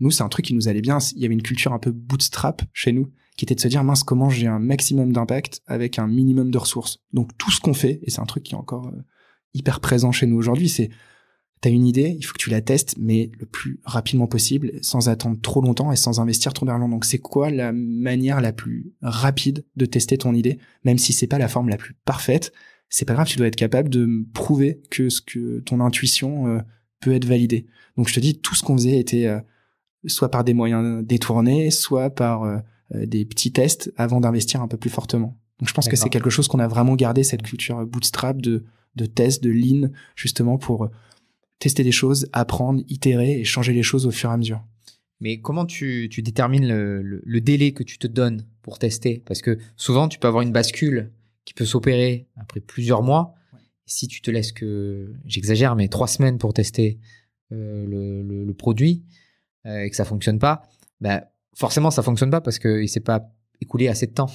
Nous, 0.00 0.10
c'est 0.10 0.22
un 0.22 0.28
truc 0.28 0.44
qui 0.44 0.54
nous 0.54 0.68
allait 0.68 0.80
bien. 0.80 0.98
Il 1.14 1.22
y 1.22 1.24
avait 1.24 1.34
une 1.34 1.42
culture 1.42 1.72
un 1.72 1.78
peu 1.78 1.90
bootstrap 1.90 2.62
chez 2.72 2.92
nous, 2.92 3.10
qui 3.36 3.44
était 3.44 3.54
de 3.54 3.60
se 3.60 3.68
dire, 3.68 3.84
mince, 3.84 4.02
comment 4.02 4.30
j'ai 4.30 4.46
un 4.46 4.58
maximum 4.58 5.12
d'impact 5.12 5.62
avec 5.66 5.98
un 5.98 6.06
minimum 6.06 6.50
de 6.50 6.58
ressources? 6.58 6.98
Donc, 7.12 7.36
tout 7.38 7.50
ce 7.50 7.60
qu'on 7.60 7.74
fait, 7.74 8.00
et 8.02 8.10
c'est 8.10 8.20
un 8.20 8.26
truc 8.26 8.42
qui 8.42 8.54
est 8.54 8.58
encore 8.58 8.88
euh, 8.88 9.04
hyper 9.54 9.80
présent 9.80 10.12
chez 10.12 10.26
nous 10.26 10.36
aujourd'hui, 10.36 10.68
c'est, 10.68 10.90
t'as 11.60 11.70
une 11.70 11.86
idée, 11.86 12.16
il 12.18 12.22
faut 12.24 12.32
que 12.32 12.38
tu 12.38 12.50
la 12.50 12.60
testes, 12.60 12.96
mais 12.98 13.30
le 13.38 13.46
plus 13.46 13.80
rapidement 13.84 14.26
possible, 14.26 14.72
sans 14.82 15.08
attendre 15.08 15.40
trop 15.40 15.60
longtemps 15.60 15.90
et 15.92 15.96
sans 15.96 16.20
investir 16.20 16.52
trop 16.52 16.66
d'argent. 16.66 16.88
Donc, 16.88 17.04
c'est 17.04 17.18
quoi 17.18 17.50
la 17.50 17.72
manière 17.72 18.40
la 18.40 18.52
plus 18.52 18.92
rapide 19.02 19.64
de 19.76 19.86
tester 19.86 20.18
ton 20.18 20.34
idée, 20.34 20.58
même 20.84 20.98
si 20.98 21.12
c'est 21.12 21.26
pas 21.26 21.38
la 21.38 21.48
forme 21.48 21.68
la 21.68 21.76
plus 21.76 21.94
parfaite? 22.04 22.52
C'est 22.88 23.04
pas 23.04 23.14
grave, 23.14 23.26
tu 23.26 23.36
dois 23.36 23.46
être 23.46 23.56
capable 23.56 23.88
de 23.88 24.26
prouver 24.32 24.80
que 24.90 25.10
ce 25.10 25.20
que 25.20 25.60
ton 25.60 25.80
intuition 25.80 26.46
euh, 26.46 26.60
peut 27.00 27.12
être 27.12 27.26
validée. 27.26 27.66
Donc, 27.96 28.08
je 28.08 28.14
te 28.14 28.20
dis, 28.20 28.40
tout 28.40 28.54
ce 28.54 28.62
qu'on 28.62 28.76
faisait 28.76 28.98
était 28.98 29.26
euh, 29.26 29.40
soit 30.06 30.30
par 30.30 30.44
des 30.44 30.54
moyens 30.54 31.04
détournés, 31.04 31.70
soit 31.70 32.10
par 32.10 32.44
euh, 32.44 32.58
euh, 32.94 33.06
des 33.06 33.24
petits 33.24 33.52
tests 33.52 33.92
avant 33.96 34.20
d'investir 34.20 34.62
un 34.62 34.68
peu 34.68 34.76
plus 34.76 34.90
fortement. 34.90 35.38
Donc 35.58 35.68
je 35.68 35.74
pense 35.74 35.88
que 35.88 35.96
c'est 35.96 36.08
quelque 36.08 36.30
chose 36.30 36.46
qu'on 36.46 36.60
a 36.60 36.68
vraiment 36.68 36.94
gardé 36.94 37.24
cette 37.24 37.42
culture 37.42 37.84
bootstrap 37.84 38.40
de 38.40 38.64
de 38.98 39.06
tests, 39.06 39.42
de 39.42 39.50
lean, 39.50 39.90
justement 40.14 40.58
pour 40.58 40.84
euh, 40.84 40.88
tester 41.58 41.82
des 41.82 41.92
choses, 41.92 42.28
apprendre, 42.32 42.82
itérer 42.88 43.40
et 43.40 43.44
changer 43.44 43.72
les 43.72 43.82
choses 43.82 44.06
au 44.06 44.10
fur 44.10 44.30
et 44.30 44.32
à 44.34 44.36
mesure. 44.36 44.62
Mais 45.20 45.40
comment 45.40 45.64
tu, 45.64 46.08
tu 46.10 46.22
détermines 46.22 46.68
le, 46.68 47.02
le, 47.02 47.40
délai 47.40 47.72
que 47.72 47.82
tu 47.82 47.98
te 47.98 48.06
donnes 48.06 48.46
pour 48.62 48.78
tester? 48.78 49.22
Parce 49.26 49.42
que 49.42 49.58
souvent, 49.76 50.08
tu 50.08 50.18
peux 50.18 50.28
avoir 50.28 50.42
une 50.42 50.52
bascule 50.52 51.10
qui 51.44 51.54
peut 51.54 51.64
s'opérer 51.64 52.28
après 52.36 52.60
plusieurs 52.60 53.02
mois. 53.02 53.34
Si 53.86 54.06
tu 54.06 54.20
te 54.20 54.30
laisses 54.30 54.52
que, 54.52 55.12
j'exagère, 55.24 55.74
mais 55.74 55.88
trois 55.88 56.06
semaines 56.06 56.38
pour 56.38 56.52
tester 56.52 57.00
euh, 57.50 57.86
le, 57.86 58.52
produit, 58.52 59.02
euh, 59.68 59.84
et 59.84 59.90
que 59.90 59.96
ça 59.96 60.04
fonctionne 60.04 60.38
pas, 60.38 60.62
ben 61.00 61.22
forcément 61.54 61.90
ça 61.90 62.02
fonctionne 62.02 62.30
pas 62.30 62.40
parce 62.40 62.58
qu'il 62.58 62.88
s'est 62.88 63.00
pas 63.00 63.30
écoulé 63.60 63.88
assez 63.88 64.06
de 64.06 64.12
temps. 64.12 64.30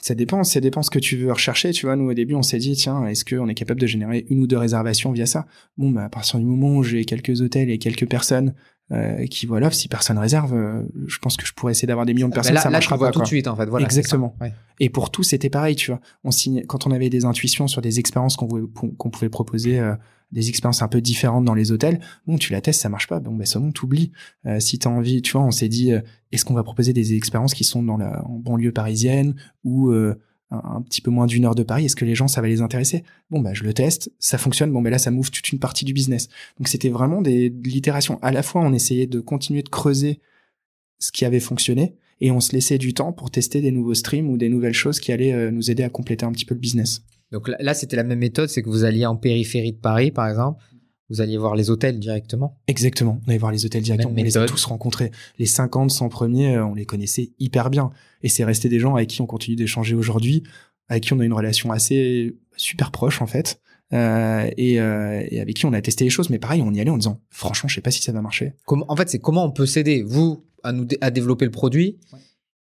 Ça 0.00 0.14
dépend, 0.14 0.44
ça 0.44 0.60
dépend 0.60 0.82
ce 0.82 0.90
que 0.90 0.98
tu 0.98 1.16
veux 1.16 1.32
rechercher. 1.32 1.72
Tu 1.72 1.86
vois, 1.86 1.96
nous 1.96 2.08
au 2.08 2.14
début, 2.14 2.34
on 2.34 2.42
s'est 2.42 2.58
dit, 2.58 2.76
tiens, 2.76 3.06
est-ce 3.06 3.24
qu'on 3.24 3.48
est 3.48 3.54
capable 3.54 3.80
de 3.80 3.86
générer 3.86 4.26
une 4.28 4.40
ou 4.40 4.46
deux 4.46 4.58
réservations 4.58 5.10
via 5.10 5.26
ça? 5.26 5.46
Bon, 5.78 5.90
bah, 5.90 6.04
à 6.04 6.08
partir 6.08 6.38
du 6.38 6.44
moment 6.44 6.76
où 6.76 6.84
j'ai 6.84 7.04
quelques 7.04 7.40
hôtels 7.40 7.70
et 7.70 7.78
quelques 7.78 8.08
personnes 8.08 8.54
euh, 8.92 9.26
qui 9.26 9.46
l'offre, 9.46 9.74
si 9.74 9.88
personne 9.88 10.18
réserve, 10.18 10.54
euh, 10.54 10.82
je 11.06 11.18
pense 11.18 11.36
que 11.36 11.44
je 11.46 11.52
pourrais 11.52 11.72
essayer 11.72 11.86
d'avoir 11.86 12.06
des 12.06 12.14
millions 12.14 12.28
de 12.28 12.32
bah, 12.32 12.36
personnes. 12.36 12.54
là, 12.54 12.60
ça 12.60 12.68
là, 12.70 12.78
marchera 12.78 12.98
pas 12.98 13.10
tout 13.10 13.20
de 13.20 13.26
suite, 13.26 13.48
en 13.48 13.56
fait. 13.56 13.66
Voilà, 13.66 13.84
Exactement. 13.84 14.36
Et 14.78 14.90
pour 14.90 15.10
tout, 15.10 15.22
c'était 15.22 15.50
pareil, 15.50 15.74
tu 15.76 15.90
vois. 15.90 16.00
On 16.22 16.30
signe, 16.30 16.64
quand 16.66 16.86
on 16.86 16.90
avait 16.90 17.10
des 17.10 17.24
intuitions 17.24 17.66
sur 17.66 17.82
des 17.82 17.98
expériences 17.98 18.36
qu'on 18.36 18.46
pouvait, 18.46 18.66
qu'on 18.98 19.10
pouvait 19.10 19.28
proposer 19.28 19.80
euh, 19.80 19.94
des 20.32 20.48
expériences 20.48 20.82
un 20.82 20.88
peu 20.88 21.00
différentes 21.00 21.44
dans 21.44 21.54
les 21.54 21.72
hôtels. 21.72 22.00
Bon, 22.26 22.36
tu 22.36 22.52
la 22.52 22.60
testes, 22.60 22.80
ça 22.80 22.88
marche 22.88 23.06
pas. 23.06 23.20
Bon, 23.20 23.34
ben, 23.34 23.46
c'est 23.46 23.58
bon, 23.58 23.72
t'oublies. 23.72 24.12
Euh, 24.46 24.60
si 24.60 24.78
t'as 24.78 24.90
envie, 24.90 25.22
tu 25.22 25.32
vois, 25.32 25.42
on 25.42 25.50
s'est 25.50 25.68
dit, 25.68 25.92
euh, 25.92 26.00
est-ce 26.32 26.44
qu'on 26.44 26.54
va 26.54 26.62
proposer 26.62 26.92
des 26.92 27.14
expériences 27.14 27.54
qui 27.54 27.64
sont 27.64 27.82
dans 27.82 27.96
la 27.96 28.24
en 28.24 28.38
banlieue 28.38 28.72
parisienne 28.72 29.34
ou 29.64 29.90
euh, 29.90 30.20
un, 30.50 30.82
petit 30.82 31.00
peu 31.00 31.10
moins 31.10 31.26
d'une 31.26 31.44
heure 31.44 31.54
de 31.54 31.62
Paris 31.62 31.86
Est-ce 31.86 31.96
que 31.96 32.04
les 32.04 32.14
gens, 32.14 32.28
ça 32.28 32.40
va 32.40 32.48
les 32.48 32.60
intéresser? 32.60 33.02
Bon, 33.30 33.40
bah, 33.40 33.52
je 33.52 33.64
le 33.64 33.74
teste, 33.74 34.12
ça 34.18 34.38
fonctionne. 34.38 34.70
Bon, 34.70 34.80
ben 34.80 34.90
là, 34.90 34.98
ça 34.98 35.10
m'ouvre 35.10 35.30
toute 35.30 35.48
une 35.50 35.58
partie 35.58 35.84
du 35.84 35.92
business. 35.92 36.28
Donc, 36.58 36.68
c'était 36.68 36.88
vraiment 36.88 37.22
des 37.22 37.50
de 37.50 37.68
l'itération. 37.68 38.18
À 38.22 38.32
la 38.32 38.42
fois, 38.42 38.62
on 38.62 38.72
essayait 38.72 39.06
de 39.06 39.20
continuer 39.20 39.62
de 39.62 39.68
creuser 39.68 40.20
ce 40.98 41.12
qui 41.12 41.24
avait 41.24 41.40
fonctionné 41.40 41.96
et 42.20 42.30
on 42.30 42.40
se 42.40 42.52
laissait 42.52 42.78
du 42.78 42.94
temps 42.94 43.12
pour 43.12 43.30
tester 43.30 43.60
des 43.60 43.70
nouveaux 43.70 43.94
streams 43.94 44.30
ou 44.30 44.36
des 44.36 44.48
nouvelles 44.48 44.72
choses 44.72 45.00
qui 45.00 45.12
allaient 45.12 45.32
euh, 45.32 45.50
nous 45.50 45.70
aider 45.70 45.82
à 45.82 45.90
compléter 45.90 46.24
un 46.24 46.32
petit 46.32 46.44
peu 46.44 46.54
le 46.54 46.60
business. 46.60 47.02
Donc 47.32 47.50
là, 47.58 47.74
c'était 47.74 47.96
la 47.96 48.04
même 48.04 48.20
méthode, 48.20 48.48
c'est 48.48 48.62
que 48.62 48.68
vous 48.68 48.84
alliez 48.84 49.04
en 49.04 49.16
périphérie 49.16 49.72
de 49.72 49.78
Paris, 49.78 50.12
par 50.12 50.28
exemple, 50.28 50.62
vous 51.10 51.20
alliez 51.20 51.36
voir 51.36 51.54
les 51.54 51.70
hôtels 51.70 51.98
directement 51.98 52.58
Exactement, 52.66 53.20
on 53.24 53.28
allait 53.28 53.38
voir 53.38 53.52
les 53.52 53.64
hôtels 53.64 53.82
directement, 53.82 54.12
on 54.16 54.22
les 54.22 54.36
a 54.36 54.46
tous 54.46 54.64
rencontrés. 54.64 55.10
Les 55.38 55.46
50, 55.46 55.90
100 55.90 56.08
premiers, 56.08 56.56
euh, 56.56 56.66
on 56.66 56.74
les 56.74 56.86
connaissait 56.86 57.30
hyper 57.38 57.70
bien. 57.70 57.90
Et 58.22 58.28
c'est 58.28 58.44
resté 58.44 58.68
des 58.68 58.80
gens 58.80 58.96
avec 58.96 59.08
qui 59.08 59.20
on 59.20 59.26
continue 59.26 59.56
d'échanger 59.56 59.94
aujourd'hui, 59.94 60.42
avec 60.88 61.04
qui 61.04 61.12
on 61.12 61.20
a 61.20 61.24
une 61.24 61.32
relation 61.32 61.70
assez 61.70 62.36
super 62.56 62.90
proche 62.90 63.22
en 63.22 63.26
fait. 63.26 63.60
Euh, 63.92 64.50
et, 64.56 64.80
euh, 64.80 65.24
et, 65.30 65.40
avec 65.40 65.54
qui 65.54 65.66
on 65.66 65.72
a 65.72 65.80
testé 65.80 66.02
les 66.02 66.10
choses 66.10 66.28
mais 66.28 66.40
pareil 66.40 66.60
on 66.60 66.74
y 66.74 66.80
allait 66.80 66.90
en 66.90 66.98
disant 66.98 67.20
franchement 67.30 67.68
je 67.68 67.76
sais 67.76 67.80
pas 67.80 67.92
si 67.92 68.02
ça 68.02 68.10
va 68.10 68.20
marcher 68.20 68.54
en 68.66 68.96
fait 68.96 69.08
c'est 69.08 69.20
comment 69.20 69.44
on 69.44 69.52
peut 69.52 69.64
s'aider 69.64 70.02
vous 70.02 70.44
à 70.64 70.72
nous 70.72 70.88
à 71.00 71.12
développer 71.12 71.44
le 71.44 71.52
produit 71.52 71.96
ouais. 72.12 72.18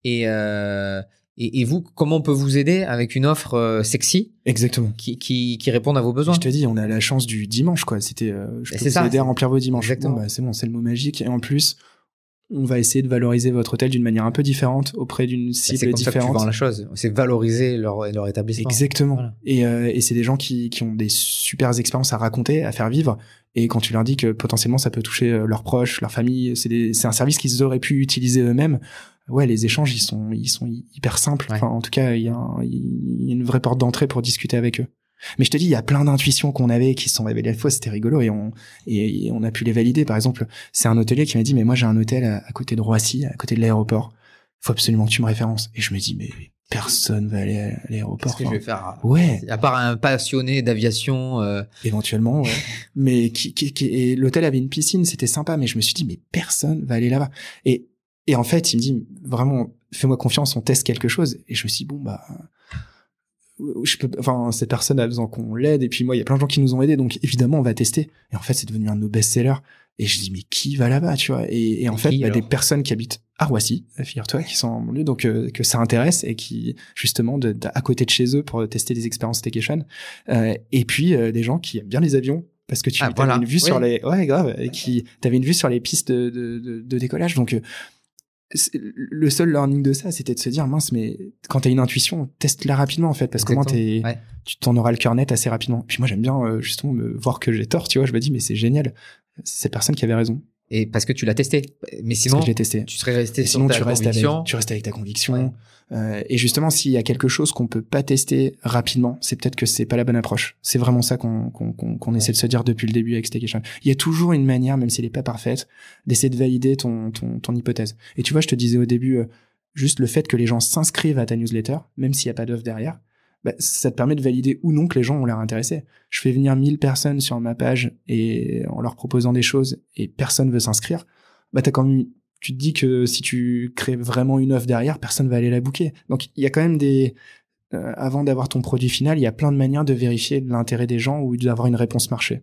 et 0.03 0.27
euh, 0.27 1.01
et, 1.37 1.59
et, 1.59 1.63
vous, 1.65 1.81
comment 1.81 2.17
on 2.17 2.21
peut 2.21 2.31
vous 2.31 2.57
aider 2.57 2.83
avec 2.83 3.15
une 3.15 3.25
offre 3.25 3.55
euh, 3.55 3.83
sexy 3.83 4.31
Exactement. 4.45 4.93
Qui, 4.97 5.17
qui, 5.17 5.57
qui 5.57 5.71
réponde 5.71 5.97
à 5.97 6.01
vos 6.01 6.13
besoins. 6.13 6.33
Je 6.33 6.39
te 6.39 6.47
dis, 6.47 6.65
on 6.65 6.77
a 6.77 6.87
la 6.87 7.01
chance 7.01 7.25
du 7.25 7.45
dimanche, 7.45 7.83
quoi. 7.83 7.99
C'était, 7.99 8.31
euh, 8.31 8.63
je 8.63 8.71
peux 8.71 8.89
vous 8.89 9.05
aider 9.05 9.17
à 9.17 9.23
remplir 9.23 9.49
vos 9.49 9.59
dimanches. 9.59 9.85
Exactement. 9.85 10.15
Bon, 10.15 10.21
bah, 10.21 10.29
c'est 10.29 10.41
bon, 10.41 10.53
c'est 10.53 10.65
le 10.65 10.71
mot 10.71 10.81
magique. 10.81 11.21
Et 11.21 11.27
en 11.27 11.39
plus, 11.39 11.75
on 12.51 12.63
va 12.63 12.79
essayer 12.79 13.01
de 13.01 13.07
valoriser 13.07 13.51
votre 13.51 13.73
hôtel 13.73 13.89
d'une 13.89 14.03
manière 14.03 14.25
un 14.25 14.31
peu 14.31 14.43
différente 14.43 14.93
auprès 14.95 15.25
d'une 15.25 15.51
cible 15.51 15.77
c'est 15.77 15.85
comme 15.87 15.95
différente. 15.95 16.31
Tu 16.31 16.37
vends 16.37 16.45
la 16.45 16.51
chose. 16.51 16.87
C'est 16.93 17.09
valoriser 17.09 17.77
leur, 17.77 18.11
leur 18.11 18.27
établissement. 18.27 18.69
Exactement. 18.69 19.15
Voilà. 19.15 19.33
Et, 19.45 19.65
euh, 19.65 19.91
et 19.91 20.01
c'est 20.01 20.13
des 20.13 20.23
gens 20.23 20.37
qui, 20.37 20.69
qui 20.69 20.83
ont 20.83 20.93
des 20.93 21.09
super 21.09 21.77
expériences 21.77 22.13
à 22.13 22.17
raconter, 22.17 22.63
à 22.63 22.71
faire 22.71 22.89
vivre. 22.89 23.17
Et 23.55 23.67
quand 23.67 23.79
tu 23.79 23.93
leur 23.93 24.03
dis 24.03 24.17
que 24.17 24.31
potentiellement 24.31 24.77
ça 24.77 24.91
peut 24.91 25.01
toucher 25.01 25.31
euh, 25.31 25.45
leurs 25.45 25.63
proches, 25.63 26.01
leur 26.01 26.11
famille, 26.11 26.55
c'est, 26.55 26.93
c'est 26.93 27.07
un 27.07 27.11
service 27.11 27.37
qu'ils 27.37 27.63
auraient 27.63 27.79
pu 27.79 27.99
utiliser 27.99 28.41
eux-mêmes 28.41 28.79
ouais, 29.29 29.47
les 29.47 29.65
échanges, 29.65 29.93
ils 29.93 29.99
sont, 30.01 30.31
ils 30.31 30.47
sont 30.49 30.69
hyper 30.93 31.17
simples. 31.17 31.47
Ouais. 31.49 31.55
Enfin, 31.55 31.67
en 31.67 31.81
tout 31.81 31.89
cas, 31.89 32.13
il 32.13 32.23
y, 32.23 32.29
a 32.29 32.35
un, 32.35 32.61
il 32.63 33.25
y 33.25 33.31
a 33.31 33.33
une 33.33 33.43
vraie 33.43 33.59
porte 33.59 33.79
d'entrée 33.79 34.07
pour 34.07 34.21
discuter 34.21 34.57
avec 34.57 34.79
eux. 34.79 34.87
Mais 35.37 35.45
je 35.45 35.51
te 35.51 35.57
dis, 35.57 35.65
il 35.65 35.69
y 35.69 35.75
a 35.75 35.81
plein 35.81 36.05
d'intuitions 36.05 36.51
qu'on 36.51 36.69
avait 36.69 36.95
qui 36.95 37.09
se 37.09 37.15
sont 37.15 37.23
révélées 37.23 37.49
à 37.49 37.53
la 37.53 37.57
fois, 37.57 37.71
c'était 37.71 37.89
rigolo 37.89 38.21
et 38.21 38.29
on, 38.29 38.51
et, 38.87 39.25
et, 39.25 39.31
on 39.31 39.43
a 39.43 39.51
pu 39.51 39.63
les 39.63 39.71
valider. 39.71 40.05
Par 40.05 40.15
exemple, 40.15 40.45
c'est 40.71 40.87
un 40.87 40.97
hôtelier 40.97 41.25
qui 41.25 41.37
m'a 41.37 41.43
dit, 41.43 41.53
mais 41.53 41.63
moi 41.63 41.75
j'ai 41.75 41.85
un 41.85 41.97
hôtel 41.97 42.23
à, 42.23 42.37
à, 42.45 42.51
côté 42.51 42.75
de 42.75 42.81
Roissy, 42.81 43.25
à 43.25 43.33
côté 43.33 43.55
de 43.55 43.61
l'aéroport. 43.61 44.13
Faut 44.61 44.71
absolument 44.71 45.05
que 45.05 45.11
tu 45.11 45.21
me 45.21 45.27
références. 45.27 45.69
Et 45.75 45.81
je 45.81 45.93
me 45.93 45.99
dis, 45.99 46.15
mais 46.15 46.29
personne 46.69 47.27
va 47.27 47.39
aller 47.39 47.59
à 47.59 47.79
l'aéroport. 47.89 48.35
Qu'est-ce 48.35 48.35
que 48.37 48.45
je 48.45 48.49
vais 48.49 48.63
faire 48.63 48.97
Ouais. 49.03 49.41
À 49.49 49.57
part 49.57 49.75
un 49.75 49.97
passionné 49.97 50.61
d'aviation. 50.61 51.41
Euh... 51.41 51.63
Éventuellement, 51.83 52.41
ouais. 52.41 52.51
mais 52.95 53.29
qui, 53.29 53.53
qui, 53.53 53.73
qui 53.73 53.85
et 53.85 54.15
l'hôtel 54.15 54.43
avait 54.43 54.57
une 54.57 54.69
piscine, 54.69 55.05
c'était 55.05 55.27
sympa, 55.27 55.57
mais 55.57 55.67
je 55.67 55.77
me 55.77 55.81
suis 55.81 55.93
dit, 55.93 56.05
mais 56.05 56.19
personne 56.31 56.83
va 56.85 56.95
aller 56.95 57.09
là-bas. 57.09 57.29
Et 57.65 57.87
et 58.27 58.35
en 58.35 58.43
fait, 58.43 58.73
il 58.73 58.77
me 58.77 58.81
dit 58.81 59.07
vraiment, 59.23 59.73
fais-moi 59.91 60.17
confiance, 60.17 60.55
on 60.55 60.61
teste 60.61 60.83
quelque 60.83 61.07
chose. 61.07 61.37
Et 61.47 61.55
je 61.55 61.63
me 61.63 61.69
suis 61.69 61.79
dit, 61.79 61.85
bon, 61.85 61.97
bah, 61.97 62.25
je 63.83 63.97
peux, 63.97 64.09
enfin, 64.19 64.51
cette 64.51 64.69
personne 64.69 64.99
a 64.99 65.07
besoin 65.07 65.27
qu'on 65.27 65.55
l'aide. 65.55 65.83
Et 65.83 65.89
puis 65.89 66.03
moi, 66.03 66.15
il 66.15 66.19
y 66.19 66.21
a 66.21 66.25
plein 66.25 66.35
de 66.35 66.41
gens 66.41 66.47
qui 66.47 66.59
nous 66.59 66.75
ont 66.75 66.81
aidés. 66.81 66.97
Donc 66.97 67.19
évidemment, 67.23 67.59
on 67.59 67.63
va 67.63 67.73
tester. 67.73 68.09
Et 68.31 68.35
en 68.35 68.41
fait, 68.41 68.53
c'est 68.53 68.67
devenu 68.67 68.89
un 68.89 68.95
de 68.95 69.01
nos 69.01 69.09
best-sellers. 69.09 69.61
Et 69.97 70.07
je 70.07 70.19
dis, 70.19 70.29
mais 70.29 70.41
qui 70.49 70.75
va 70.75 70.89
là-bas, 70.89 71.15
tu 71.15 71.31
vois? 71.31 71.45
Et, 71.47 71.83
et 71.83 71.89
en 71.89 71.95
et 71.95 71.97
fait, 71.97 72.09
qui, 72.09 72.19
bah, 72.19 72.29
des 72.29 72.41
personnes 72.41 72.83
qui 72.83 72.91
habitent 72.91 73.21
à 73.37 73.45
Roissy, 73.45 73.85
figure-toi, 74.03 74.43
qui 74.43 74.57
sont 74.57 74.67
en 74.67 74.91
lieu, 74.91 75.05
donc, 75.05 75.23
euh, 75.23 75.49
que 75.51 75.63
ça 75.63 75.79
intéresse 75.79 76.25
et 76.25 76.35
qui, 76.35 76.75
justement, 76.95 77.37
de, 77.37 77.53
de, 77.53 77.69
à 77.73 77.81
côté 77.81 78.03
de 78.03 78.09
chez 78.09 78.35
eux 78.35 78.43
pour 78.43 78.67
tester 78.67 78.93
des 78.93 79.05
expériences 79.05 79.37
staycation. 79.37 79.85
Euh, 80.27 80.53
et 80.73 80.83
puis, 80.83 81.15
euh, 81.15 81.31
des 81.31 81.43
gens 81.43 81.59
qui 81.59 81.77
aiment 81.77 81.87
bien 81.87 82.01
les 82.01 82.15
avions, 82.15 82.43
parce 82.67 82.81
que 82.81 82.89
tu 82.89 83.03
ah, 83.03 83.05
avais 83.05 83.13
voilà. 83.15 83.35
une 83.35 83.45
vue 83.45 83.55
oui. 83.55 83.61
sur 83.61 83.79
les, 83.79 84.01
ouais, 84.03 84.25
grave, 84.25 84.53
et 84.57 84.69
qui, 84.69 85.05
t'avais 85.21 85.37
une 85.37 85.45
vue 85.45 85.53
sur 85.53 85.69
les 85.69 85.79
pistes 85.79 86.11
de, 86.11 86.29
de, 86.29 86.59
de, 86.59 86.81
de 86.81 86.97
décollage. 86.97 87.35
Donc, 87.35 87.53
euh, 87.53 87.61
le 88.73 89.29
seul 89.29 89.51
learning 89.51 89.83
de 89.83 89.93
ça, 89.93 90.11
c'était 90.11 90.33
de 90.33 90.39
se 90.39 90.49
dire, 90.49 90.67
mince, 90.67 90.91
mais 90.91 91.17
quand 91.49 91.61
t'as 91.61 91.69
une 91.69 91.79
intuition, 91.79 92.29
teste-la 92.39 92.75
rapidement, 92.75 93.09
en 93.09 93.13
fait, 93.13 93.27
parce 93.27 93.43
que 93.43 93.53
comment 93.53 93.63
t'es, 93.63 94.01
ouais. 94.03 94.17
tu 94.45 94.57
t'en 94.57 94.75
auras 94.77 94.91
le 94.91 94.97
cœur 94.97 95.15
net 95.15 95.31
assez 95.31 95.49
rapidement. 95.49 95.83
Puis 95.87 95.97
moi, 95.99 96.07
j'aime 96.07 96.21
bien, 96.21 96.39
euh, 96.39 96.61
justement, 96.61 96.93
me 96.93 97.17
voir 97.17 97.39
que 97.39 97.51
j'ai 97.51 97.65
tort, 97.65 97.87
tu 97.87 97.99
vois, 97.99 98.07
je 98.07 98.13
me 98.13 98.19
dis, 98.19 98.31
mais 98.31 98.39
c'est 98.39 98.55
génial. 98.55 98.93
C'est 99.43 99.63
cette 99.63 99.73
personne 99.73 99.95
qui 99.95 100.05
avait 100.05 100.15
raison. 100.15 100.41
Et 100.71 100.85
parce 100.85 101.05
que 101.05 101.13
tu 101.13 101.25
l'as 101.25 101.33
testé. 101.33 101.61
Mais 102.03 102.15
sinon, 102.15 102.41
je 102.41 102.47
l'ai 102.47 102.55
testé. 102.55 102.85
tu 102.85 102.97
serais 102.97 103.15
resté 103.15 103.43
et 103.43 103.45
sur 103.45 103.59
sinon, 103.59 103.67
ta 103.67 103.75
tu 103.75 103.83
restes, 103.83 104.01
avec, 104.01 104.13
conviction. 104.13 104.43
tu 104.43 104.55
restes 104.55 104.71
avec 104.71 104.83
ta 104.83 104.91
conviction. 104.91 105.33
Ouais. 105.33 105.51
Euh, 105.91 106.23
et 106.27 106.37
justement, 106.37 106.71
s'il 106.71 106.91
y 106.91 106.97
a 106.97 107.03
quelque 107.03 107.27
chose 107.27 107.51
qu'on 107.51 107.67
peut 107.67 107.83
pas 107.83 108.01
tester 108.01 108.55
rapidement, 108.63 109.19
c'est 109.21 109.39
peut-être 109.39 109.55
que 109.55 109.67
c'est 109.67 109.85
pas 109.85 109.97
la 109.97 110.03
bonne 110.03 110.15
approche. 110.15 110.57
C'est 110.63 110.79
vraiment 110.79 111.03
ça 111.03 111.17
qu'on 111.17 111.51
qu'on 111.51 111.73
qu'on 111.73 112.15
essaie 112.15 112.31
de 112.31 112.37
se 112.37 112.47
dire 112.47 112.63
depuis 112.63 112.87
le 112.87 112.93
début 112.93 113.13
avec 113.13 113.27
Staycation. 113.27 113.61
Il 113.83 113.89
y 113.89 113.91
a 113.91 113.95
toujours 113.95 114.33
une 114.33 114.45
manière, 114.45 114.77
même 114.77 114.89
si 114.89 115.01
elle 115.01 115.05
est 115.05 115.11
pas 115.11 115.23
parfaite, 115.23 115.67
d'essayer 116.07 116.29
de 116.29 116.37
valider 116.37 116.75
ton, 116.75 117.11
ton, 117.11 117.39
ton 117.39 117.53
hypothèse. 117.53 117.95
Et 118.17 118.23
tu 118.23 118.33
vois, 118.33 118.41
je 118.41 118.47
te 118.47 118.55
disais 118.55 118.79
au 118.79 118.85
début, 118.85 119.17
euh, 119.17 119.25
juste 119.75 119.99
le 119.99 120.07
fait 120.07 120.27
que 120.27 120.37
les 120.37 120.47
gens 120.47 120.59
s'inscrivent 120.59 121.19
à 121.19 121.25
ta 121.27 121.35
newsletter, 121.35 121.77
même 121.97 122.13
s'il 122.13 122.27
y 122.27 122.31
a 122.31 122.33
pas 122.33 122.45
d'offre 122.45 122.63
derrière, 122.63 122.99
bah, 123.45 123.53
ça 123.59 123.91
te 123.91 123.95
permet 123.95 124.15
de 124.15 124.23
valider 124.23 124.59
ou 124.63 124.73
non 124.73 124.87
que 124.87 124.97
les 124.97 125.03
gens 125.03 125.21
ont 125.21 125.25
l'air 125.25 125.37
intéressés. 125.37 125.83
Je 126.09 126.19
fais 126.19 126.31
venir 126.31 126.55
1000 126.55 126.79
personnes 126.79 127.21
sur 127.21 127.39
ma 127.39 127.53
page 127.53 127.95
et 128.07 128.65
en 128.69 128.81
leur 128.81 128.95
proposant 128.95 129.33
des 129.33 129.43
choses 129.43 129.79
et 129.95 130.07
personne 130.07 130.49
veut 130.49 130.59
s'inscrire. 130.59 131.05
Bah, 131.53 131.61
t'as 131.61 131.69
quand 131.69 131.83
même 131.83 132.07
tu 132.41 132.53
te 132.53 132.57
dis 132.57 132.73
que 132.73 133.05
si 133.05 133.21
tu 133.21 133.71
crées 133.75 133.95
vraiment 133.95 134.37
une 134.39 134.51
offre 134.51 134.67
derrière, 134.67 134.99
personne 134.99 135.29
va 135.29 135.37
aller 135.37 135.49
la 135.49 135.61
bouquer. 135.61 135.93
Donc 136.09 136.27
il 136.35 136.43
y 136.43 136.45
a 136.45 136.49
quand 136.49 136.61
même 136.61 136.77
des 136.77 137.15
euh, 137.73 137.93
avant 137.95 138.23
d'avoir 138.23 138.49
ton 138.49 138.61
produit 138.61 138.89
final, 138.89 139.17
il 139.17 139.21
y 139.21 139.27
a 139.27 139.31
plein 139.31 139.51
de 139.51 139.57
manières 139.57 139.85
de 139.85 139.93
vérifier 139.93 140.41
l'intérêt 140.41 140.87
des 140.87 140.99
gens 140.99 141.21
ou 141.21 141.37
d'avoir 141.37 141.67
une 141.67 141.75
réponse 141.75 142.09
marché. 142.11 142.41